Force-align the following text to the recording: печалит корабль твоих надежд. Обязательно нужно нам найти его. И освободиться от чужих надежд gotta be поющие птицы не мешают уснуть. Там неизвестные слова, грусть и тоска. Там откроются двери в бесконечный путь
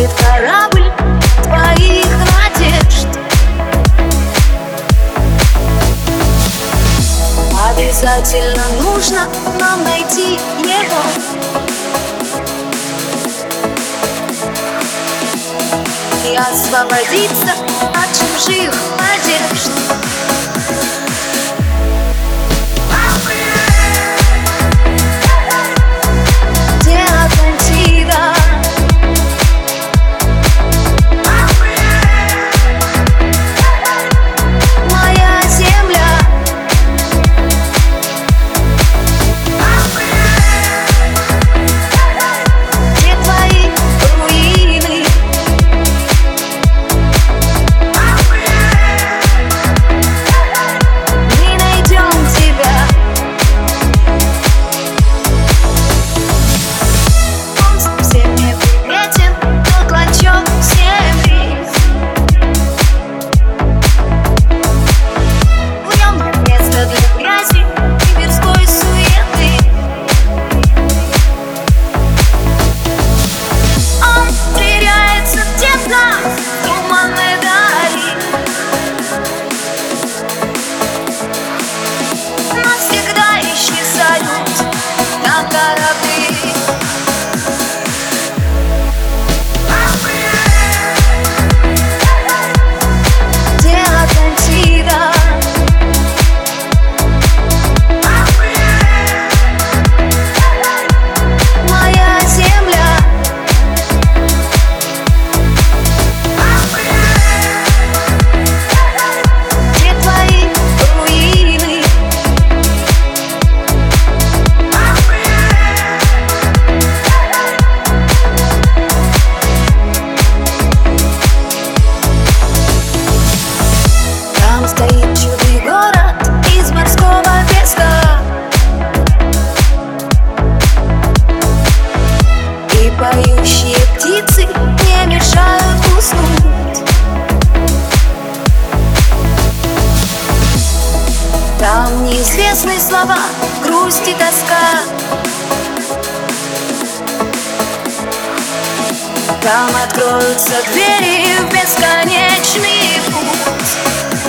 печалит 0.00 0.10
корабль 0.14 0.92
твоих 1.42 2.06
надежд. 2.32 3.08
Обязательно 7.68 8.64
нужно 8.80 9.28
нам 9.58 9.84
найти 9.84 10.38
его. 10.62 11.02
И 16.26 16.36
освободиться 16.36 17.54
от 17.94 18.08
чужих 18.16 18.72
надежд 18.98 19.99
gotta 85.50 85.90
be 86.02 86.19
поющие 133.00 133.78
птицы 133.96 134.44
не 134.44 135.14
мешают 135.14 135.86
уснуть. 135.96 136.84
Там 141.58 142.04
неизвестные 142.04 142.78
слова, 142.78 143.20
грусть 143.64 144.06
и 144.06 144.12
тоска. 144.12 144.82
Там 149.42 149.70
откроются 149.82 150.62
двери 150.70 151.38
в 151.38 151.50
бесконечный 151.50 153.00
путь 153.06 154.19